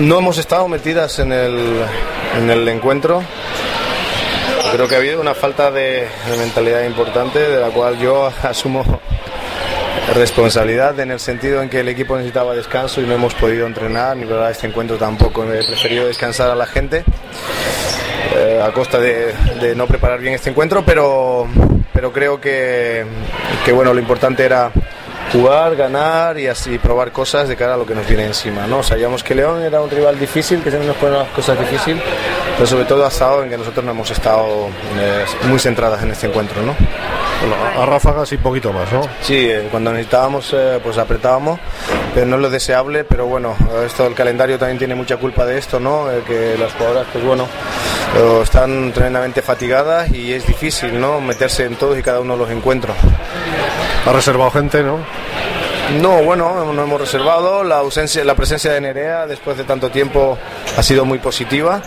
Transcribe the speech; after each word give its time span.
No 0.00 0.18
hemos 0.18 0.38
estado 0.38 0.66
metidas 0.66 1.20
en 1.20 1.32
el, 1.32 1.56
en 2.36 2.50
el 2.50 2.66
encuentro. 2.68 3.22
Creo 4.72 4.88
que 4.88 4.96
ha 4.96 4.98
habido 4.98 5.20
una 5.20 5.34
falta 5.34 5.70
de, 5.70 6.08
mentalidad 6.36 6.84
importante 6.84 7.38
de 7.38 7.60
la 7.60 7.68
cual 7.68 7.96
yo 7.98 8.26
asumo 8.42 8.84
responsabilidad 10.14 10.98
en 10.98 11.12
el 11.12 11.20
sentido 11.20 11.62
en 11.62 11.70
que 11.70 11.80
el 11.80 11.88
equipo 11.88 12.16
necesitaba 12.16 12.54
descanso 12.54 13.00
y 13.00 13.06
no 13.06 13.14
hemos 13.14 13.34
podido 13.34 13.66
entrenar 13.66 14.16
ni 14.16 14.24
preparar 14.24 14.50
este 14.50 14.66
encuentro 14.66 14.96
tampoco. 14.96 15.44
He 15.44 15.64
preferido 15.64 16.06
descansar 16.06 16.50
a 16.50 16.56
la 16.56 16.66
gente 16.66 17.04
eh, 18.34 18.60
a 18.62 18.72
costa 18.72 18.98
de, 18.98 19.32
de 19.60 19.76
no 19.76 19.86
preparar 19.86 20.18
bien 20.18 20.34
este 20.34 20.50
encuentro, 20.50 20.84
pero, 20.84 21.46
pero 21.92 22.12
creo 22.12 22.40
que, 22.40 23.04
que 23.64 23.70
bueno, 23.70 23.94
lo 23.94 24.00
importante 24.00 24.44
era 24.44 24.72
jugar, 25.34 25.74
ganar 25.74 26.38
y 26.38 26.46
así 26.46 26.78
probar 26.78 27.10
cosas 27.10 27.48
de 27.48 27.56
cara 27.56 27.74
a 27.74 27.76
lo 27.76 27.84
que 27.84 27.94
nos 27.94 28.06
viene 28.06 28.24
encima. 28.24 28.68
¿no? 28.68 28.84
Sabíamos 28.84 29.24
que 29.24 29.34
León 29.34 29.62
era 29.62 29.80
un 29.80 29.90
rival 29.90 30.18
difícil, 30.18 30.62
que 30.62 30.70
siempre 30.70 30.86
nos 30.86 30.96
pone 30.96 31.18
las 31.18 31.28
cosas 31.30 31.58
difíciles, 31.58 32.00
pero 32.54 32.66
sobre 32.66 32.84
todo 32.84 33.04
ha 33.04 33.08
estado 33.08 33.42
en 33.42 33.50
que 33.50 33.58
nosotros 33.58 33.84
no 33.84 33.90
hemos 33.90 34.10
estado 34.12 34.68
eh, 34.96 35.24
muy 35.48 35.58
centradas 35.58 36.02
en 36.04 36.12
este 36.12 36.28
encuentro. 36.28 36.62
¿no? 36.62 36.74
Bueno, 37.40 37.82
a 37.82 37.84
ráfagas 37.84 38.30
y 38.32 38.36
poquito 38.36 38.72
más, 38.72 38.90
¿no? 38.92 39.02
Sí, 39.22 39.50
eh, 39.50 39.66
cuando 39.72 39.90
necesitábamos 39.90 40.54
eh, 40.54 40.78
pues 40.82 40.98
apretábamos, 40.98 41.58
pero 42.14 42.26
no 42.26 42.36
es 42.36 42.42
lo 42.42 42.50
deseable, 42.50 43.02
pero 43.02 43.26
bueno, 43.26 43.56
esto 43.84 44.06
el 44.06 44.14
calendario 44.14 44.56
también 44.56 44.78
tiene 44.78 44.94
mucha 44.94 45.16
culpa 45.16 45.44
de 45.44 45.58
esto, 45.58 45.80
¿no? 45.80 46.06
Que 46.26 46.56
las 46.56 46.72
jugadoras 46.74 47.06
pues 47.12 47.24
bueno, 47.24 47.48
están 48.40 48.92
tremendamente 48.92 49.42
fatigadas 49.42 50.10
y 50.10 50.32
es 50.32 50.46
difícil, 50.46 50.98
¿no? 51.00 51.20
meterse 51.20 51.64
en 51.64 51.74
todos 51.74 51.98
y 51.98 52.02
cada 52.02 52.20
uno 52.20 52.34
de 52.34 52.38
los 52.38 52.50
encuentros. 52.50 52.96
Ha 54.06 54.12
reservado 54.12 54.50
gente, 54.50 54.82
¿no? 54.82 54.98
No, 56.00 56.22
bueno, 56.22 56.72
no 56.72 56.82
hemos 56.82 57.00
reservado. 57.00 57.62
La 57.62 57.78
ausencia, 57.78 58.24
la 58.24 58.34
presencia 58.34 58.72
de 58.72 58.80
Nerea 58.80 59.26
después 59.26 59.56
de 59.56 59.64
tanto 59.64 59.90
tiempo 59.90 60.38
ha 60.76 60.82
sido 60.82 61.04
muy 61.04 61.18
positiva 61.18 61.82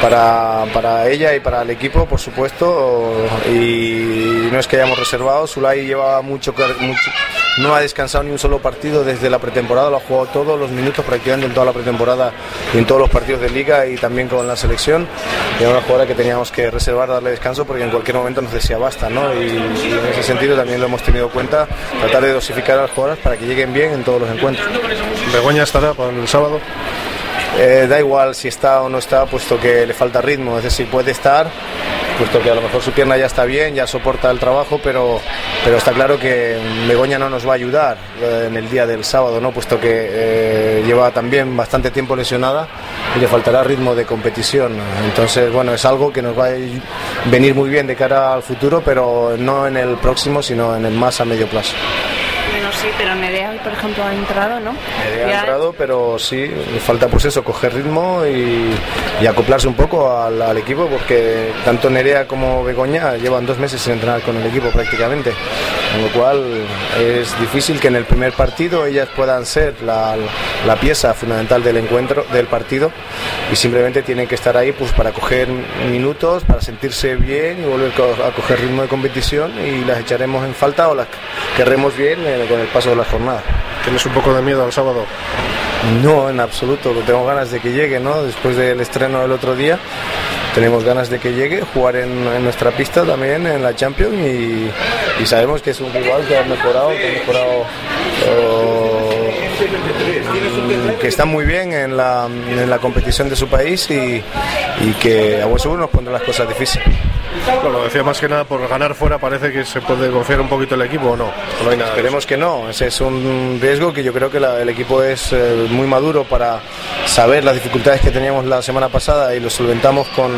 para, 0.00 0.64
para 0.72 1.08
ella 1.08 1.34
y 1.34 1.40
para 1.40 1.62
el 1.62 1.70
equipo, 1.70 2.06
por 2.06 2.20
supuesto. 2.20 3.12
Y 3.50 4.48
no 4.50 4.58
es 4.58 4.66
que 4.66 4.76
hayamos 4.76 4.98
reservado. 4.98 5.46
Zulay 5.46 5.84
lleva 5.84 6.22
mucho, 6.22 6.54
mucho 6.80 7.10
no 7.58 7.74
ha 7.74 7.80
descansado 7.80 8.24
ni 8.24 8.30
un 8.30 8.38
solo 8.38 8.58
partido 8.58 9.04
desde 9.04 9.28
la 9.28 9.38
pretemporada, 9.38 9.90
lo 9.90 9.98
ha 9.98 10.00
jugado 10.00 10.26
todos 10.26 10.58
los 10.58 10.70
minutos 10.70 11.04
prácticamente 11.04 11.46
en 11.46 11.54
toda 11.54 11.66
la 11.66 11.72
pretemporada 11.72 12.32
y 12.72 12.78
en 12.78 12.86
todos 12.86 13.00
los 13.00 13.10
partidos 13.10 13.40
de 13.42 13.50
liga 13.50 13.86
y 13.86 13.96
también 13.96 14.28
con 14.28 14.46
la 14.46 14.56
selección. 14.56 15.06
Era 15.60 15.70
una 15.70 15.82
jugadora 15.82 16.06
que 16.06 16.14
teníamos 16.14 16.50
que 16.50 16.70
reservar, 16.70 17.08
darle 17.08 17.30
descanso 17.30 17.64
porque 17.64 17.84
en 17.84 17.90
cualquier 17.90 18.16
momento 18.16 18.40
nos 18.40 18.52
decía 18.52 18.78
basta, 18.78 19.10
¿no? 19.10 19.34
Y, 19.34 19.46
y 19.46 19.92
en 19.92 20.06
ese 20.12 20.22
sentido 20.22 20.56
también 20.56 20.80
lo 20.80 20.86
hemos 20.86 21.02
tenido 21.02 21.26
en 21.26 21.30
cuenta, 21.30 21.66
tratar 22.00 22.22
de 22.22 22.32
dosificar 22.32 22.78
a 22.78 22.82
las 22.82 22.90
jugadoras 22.90 23.18
para 23.18 23.36
que 23.36 23.46
lleguen 23.46 23.72
bien 23.72 23.92
en 23.92 24.02
todos 24.02 24.20
los 24.22 24.30
encuentros. 24.30 24.66
¿Begoña 25.32 25.64
estará 25.64 25.92
para 25.94 26.10
el 26.10 26.28
sábado? 26.28 26.60
Eh, 27.58 27.86
da 27.88 27.98
igual 27.98 28.34
si 28.34 28.48
está 28.48 28.80
o 28.80 28.88
no 28.88 28.96
está, 28.98 29.26
puesto 29.26 29.60
que 29.60 29.86
le 29.86 29.92
falta 29.92 30.22
ritmo, 30.22 30.56
es 30.56 30.64
decir, 30.64 30.86
puede 30.88 31.10
estar, 31.10 31.50
puesto 32.16 32.40
que 32.40 32.50
a 32.50 32.54
lo 32.54 32.62
mejor 32.62 32.80
su 32.80 32.92
pierna 32.92 33.18
ya 33.18 33.26
está 33.26 33.44
bien, 33.44 33.74
ya 33.74 33.86
soporta 33.86 34.30
el 34.30 34.38
trabajo, 34.38 34.80
pero, 34.82 35.20
pero 35.64 35.76
está 35.76 35.92
claro 35.92 36.18
que 36.18 36.58
Begoña 36.88 37.18
no 37.18 37.28
nos 37.28 37.46
va 37.46 37.52
a 37.52 37.54
ayudar 37.54 37.96
eh, 38.20 38.46
en 38.48 38.56
el 38.56 38.68
día 38.68 38.86
del 38.86 39.04
sábado, 39.04 39.40
¿no? 39.40 39.52
puesto 39.52 39.78
que 39.78 39.88
eh, 39.90 40.82
lleva 40.84 41.10
también 41.10 41.56
bastante 41.56 41.90
tiempo 41.90 42.16
lesionada 42.16 42.66
y 43.16 43.20
le 43.20 43.28
faltará 43.28 43.62
ritmo 43.62 43.94
de 43.94 44.04
competición. 44.04 44.76
Entonces, 45.04 45.52
bueno, 45.52 45.72
es 45.74 45.84
algo 45.84 46.12
que 46.12 46.22
nos 46.22 46.38
va 46.38 46.46
a 46.46 47.30
venir 47.30 47.54
muy 47.54 47.68
bien 47.68 47.86
de 47.86 47.94
cara 47.94 48.34
al 48.34 48.42
futuro, 48.42 48.82
pero 48.84 49.36
no 49.38 49.66
en 49.66 49.76
el 49.76 49.96
próximo, 49.96 50.42
sino 50.42 50.76
en 50.76 50.84
el 50.84 50.94
más 50.94 51.20
a 51.20 51.24
medio 51.24 51.46
plazo. 51.46 51.74
Sí, 52.82 52.88
pero 52.98 53.14
Nerea, 53.14 53.52
por 53.62 53.72
ejemplo, 53.72 54.02
ha 54.04 54.12
entrado, 54.12 54.58
¿no? 54.58 54.72
Ya- 55.16 55.36
ha 55.36 55.40
entrado, 55.40 55.72
pero 55.78 56.18
sí, 56.18 56.50
falta 56.84 57.06
pues 57.06 57.24
eso, 57.26 57.44
coger 57.44 57.74
ritmo 57.74 58.22
y, 58.26 58.72
y 59.22 59.26
acoplarse 59.26 59.68
un 59.68 59.74
poco 59.74 60.10
al, 60.20 60.42
al 60.42 60.58
equipo, 60.58 60.86
porque 60.86 61.52
tanto 61.64 61.88
Nerea 61.88 62.26
como 62.26 62.64
Begoña 62.64 63.14
llevan 63.16 63.46
dos 63.46 63.58
meses 63.58 63.80
sin 63.80 63.92
entrenar 63.94 64.20
con 64.22 64.36
el 64.36 64.46
equipo 64.46 64.68
prácticamente, 64.70 65.32
con 65.92 66.02
lo 66.02 66.08
cual 66.08 66.66
es 66.98 67.38
difícil 67.40 67.78
que 67.78 67.88
en 67.88 67.96
el 67.96 68.04
primer 68.04 68.32
partido 68.32 68.86
ellas 68.86 69.08
puedan 69.14 69.46
ser 69.46 69.82
la, 69.82 70.16
la 70.66 70.76
pieza 70.76 71.14
fundamental 71.14 71.62
del 71.62 71.76
encuentro, 71.76 72.24
del 72.32 72.46
partido, 72.46 72.90
y 73.52 73.56
simplemente 73.56 74.02
tienen 74.02 74.26
que 74.26 74.34
estar 74.34 74.56
ahí 74.56 74.72
pues 74.72 74.92
para 74.92 75.12
coger 75.12 75.48
minutos, 75.90 76.44
para 76.44 76.60
sentirse 76.60 77.16
bien 77.16 77.62
y 77.62 77.66
volver 77.66 77.92
a 77.92 78.30
coger 78.34 78.60
ritmo 78.60 78.82
de 78.82 78.88
competición 78.88 79.52
y 79.58 79.84
las 79.84 80.00
echaremos 80.00 80.44
en 80.44 80.54
falta 80.54 80.88
o 80.88 80.94
las 80.94 81.06
querremos 81.56 81.96
bien 81.96 82.20
eh, 82.24 82.46
con 82.48 82.60
el 82.60 82.66
paso 82.68 82.90
de 82.90 82.96
la 82.96 83.04
jornada. 83.04 83.42
¿Tienes 83.84 84.04
un 84.06 84.12
poco 84.12 84.32
de 84.34 84.42
miedo 84.42 84.64
al 84.64 84.72
sábado? 84.72 85.04
No, 86.02 86.30
en 86.30 86.38
absoluto. 86.40 86.92
Tengo 87.04 87.26
ganas 87.26 87.50
de 87.50 87.60
que 87.60 87.72
llegue, 87.72 87.98
¿no? 87.98 88.22
Después 88.22 88.56
del 88.56 88.80
estreno 88.80 89.20
del 89.20 89.32
otro 89.32 89.56
día, 89.56 89.78
tenemos 90.54 90.84
ganas 90.84 91.08
de 91.10 91.18
que 91.18 91.32
llegue, 91.32 91.62
jugar 91.62 91.96
en, 91.96 92.42
nuestra 92.42 92.70
pista 92.70 93.04
también, 93.04 93.46
en 93.46 93.62
la 93.62 93.74
Champions, 93.74 94.14
y, 94.14 94.70
sabemos 95.26 95.62
que 95.62 95.70
es 95.70 95.80
un 95.80 95.92
rival 95.92 96.26
que 96.26 96.36
ha 96.36 96.44
mejorado, 96.44 96.90
que 96.90 97.08
ha 97.08 97.12
mejorado. 97.20 97.64
eh, 98.26 99.42
que 101.00 101.08
está 101.08 101.24
muy 101.24 101.44
bien 101.44 101.72
en 101.72 101.96
la, 101.96 102.28
competición 102.80 103.28
de 103.28 103.36
su 103.36 103.48
país 103.48 103.90
y, 103.90 104.22
y 104.80 104.92
que 105.00 105.42
a 105.42 105.58
seguro 105.58 105.82
nos 105.82 105.90
pondrá 105.90 106.12
las 106.12 106.22
cosas 106.22 106.48
difíciles. 106.48 107.11
Bueno, 107.46 107.70
lo 107.70 107.84
decía 107.84 108.02
más 108.02 108.20
que 108.20 108.28
nada 108.28 108.44
por 108.44 108.66
ganar 108.68 108.94
fuera, 108.94 109.18
parece 109.18 109.52
que 109.52 109.64
se 109.64 109.80
puede 109.80 110.10
confiar 110.10 110.40
un 110.40 110.48
poquito 110.48 110.74
el 110.74 110.82
equipo 110.82 111.10
o 111.10 111.16
no. 111.16 111.30
No 111.64 111.70
hay 111.70 111.76
nada 111.76 111.90
Esperemos 111.90 112.26
que 112.26 112.36
no, 112.36 112.68
ese 112.68 112.86
es 112.88 113.00
un 113.00 113.58
riesgo 113.60 113.92
que 113.92 114.02
yo 114.02 114.12
creo 114.12 114.30
que 114.30 114.38
la- 114.38 114.60
el 114.60 114.68
equipo 114.68 115.02
es 115.02 115.32
eh, 115.32 115.66
muy 115.70 115.86
maduro 115.86 116.24
para 116.24 116.60
saber 117.06 117.42
las 117.44 117.54
dificultades 117.54 118.00
que 118.00 118.10
teníamos 118.10 118.44
la 118.44 118.62
semana 118.62 118.88
pasada 118.88 119.34
y 119.34 119.40
lo 119.40 119.50
solventamos 119.50 120.08
con 120.08 120.32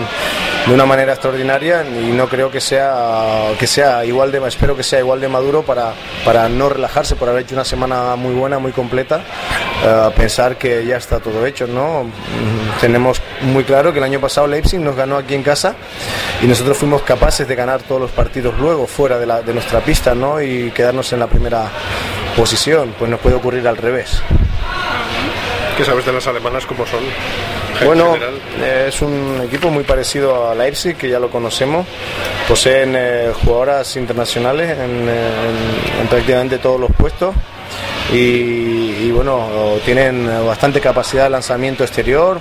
de 0.66 0.72
una 0.72 0.86
manera 0.86 1.12
extraordinaria 1.12 1.84
y 1.84 2.12
no 2.12 2.26
creo 2.26 2.50
que 2.50 2.60
sea 2.60 3.48
que 3.58 3.66
sea 3.66 4.02
igual 4.04 4.32
de 4.32 4.46
espero 4.48 4.74
que 4.76 4.82
sea 4.82 4.98
igual 5.00 5.20
de 5.20 5.28
maduro 5.28 5.62
para, 5.62 5.92
para 6.24 6.48
no 6.48 6.68
relajarse 6.70 7.16
por 7.16 7.28
haber 7.28 7.42
hecho 7.42 7.54
una 7.54 7.64
semana 7.66 8.16
muy 8.16 8.32
buena, 8.34 8.58
muy 8.58 8.72
completa, 8.72 9.20
eh, 9.84 10.10
pensar 10.16 10.56
que 10.56 10.84
ya 10.86 10.96
está 10.96 11.20
todo 11.20 11.44
hecho, 11.44 11.66
¿no? 11.66 12.04
Mm, 12.04 12.80
Tenemos 12.80 13.20
muy 13.42 13.64
claro 13.64 13.92
que 13.92 13.98
el 13.98 14.04
año 14.04 14.20
pasado 14.20 14.46
Leipzig 14.46 14.80
nos 14.80 14.96
ganó 14.96 15.16
aquí 15.18 15.34
en 15.34 15.42
casa 15.42 15.74
y 16.44 16.46
nosotros 16.46 16.76
fuimos 16.76 17.02
capaces 17.02 17.48
de 17.48 17.54
ganar 17.54 17.80
todos 17.82 18.00
los 18.00 18.10
partidos 18.10 18.54
luego 18.58 18.86
fuera 18.86 19.18
de, 19.18 19.24
la, 19.26 19.40
de 19.40 19.54
nuestra 19.54 19.80
pista, 19.80 20.14
¿no? 20.14 20.40
Y 20.42 20.70
quedarnos 20.72 21.10
en 21.14 21.20
la 21.20 21.26
primera 21.26 21.70
posición, 22.36 22.94
pues 22.98 23.10
nos 23.10 23.18
puede 23.20 23.34
ocurrir 23.36 23.66
al 23.66 23.76
revés. 23.78 24.20
¿Qué 25.76 25.84
sabes 25.84 26.04
de 26.06 26.12
las 26.12 26.26
alemanas 26.26 26.66
cómo 26.66 26.86
son? 26.86 27.00
En 27.80 27.86
Bueno, 27.86 28.14
eh, 28.60 28.86
es 28.88 29.02
un 29.02 29.40
equipo 29.44 29.70
muy 29.70 29.82
parecido 29.82 30.48
a 30.50 30.54
Leipzig, 30.54 30.96
que 30.96 31.08
ya 31.08 31.18
lo 31.18 31.30
conocemos. 31.30 31.84
Poseen 32.46 32.94
eh, 32.96 33.32
jugadoras 33.42 33.96
internacionales 33.96 34.70
en, 34.78 35.08
eh, 35.08 35.28
en- 35.96 36.00
en 36.02 36.06
prácticamente 36.08 36.58
todos 36.58 36.78
los 36.78 36.92
puestos. 36.92 37.34
Y, 38.12 39.10
bueno, 39.10 39.48
tienen 39.84 40.28
bastante 40.46 40.80
capacidad 40.80 41.24
de 41.24 41.30
lanzamiento 41.30 41.84
exterior, 41.84 42.40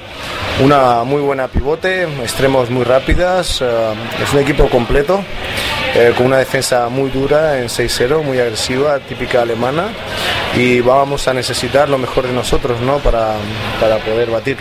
una 0.64 1.04
muy 1.04 1.22
buena 1.22 1.48
pivote, 1.48 2.04
extremos 2.04 2.70
muy 2.70 2.84
rápidas, 2.84 3.62
eh, 3.62 3.66
es 4.22 4.34
un 4.34 4.40
equipo 4.40 4.70
completo, 4.70 5.24
eh, 5.96 6.14
con 6.18 6.28
una 6.28 6.38
defensa 6.38 6.90
muy 6.90 7.10
dura 7.10 7.60
en 7.60 7.70
6-0, 7.70 8.24
muy 8.24 8.40
agresiva, 8.40 9.00
típica 9.00 9.42
alemana, 9.42 9.86
y 10.56 10.82
vamos 10.82 11.28
a 11.28 11.34
necesitar 11.34 11.90
lo 11.90 11.98
mejor 11.98 12.28
de 12.28 12.34
nosotros 12.34 12.80
¿no? 12.82 12.98
para, 12.98 13.34
para 13.80 13.98
poder 13.98 14.30
batir. 14.30 14.52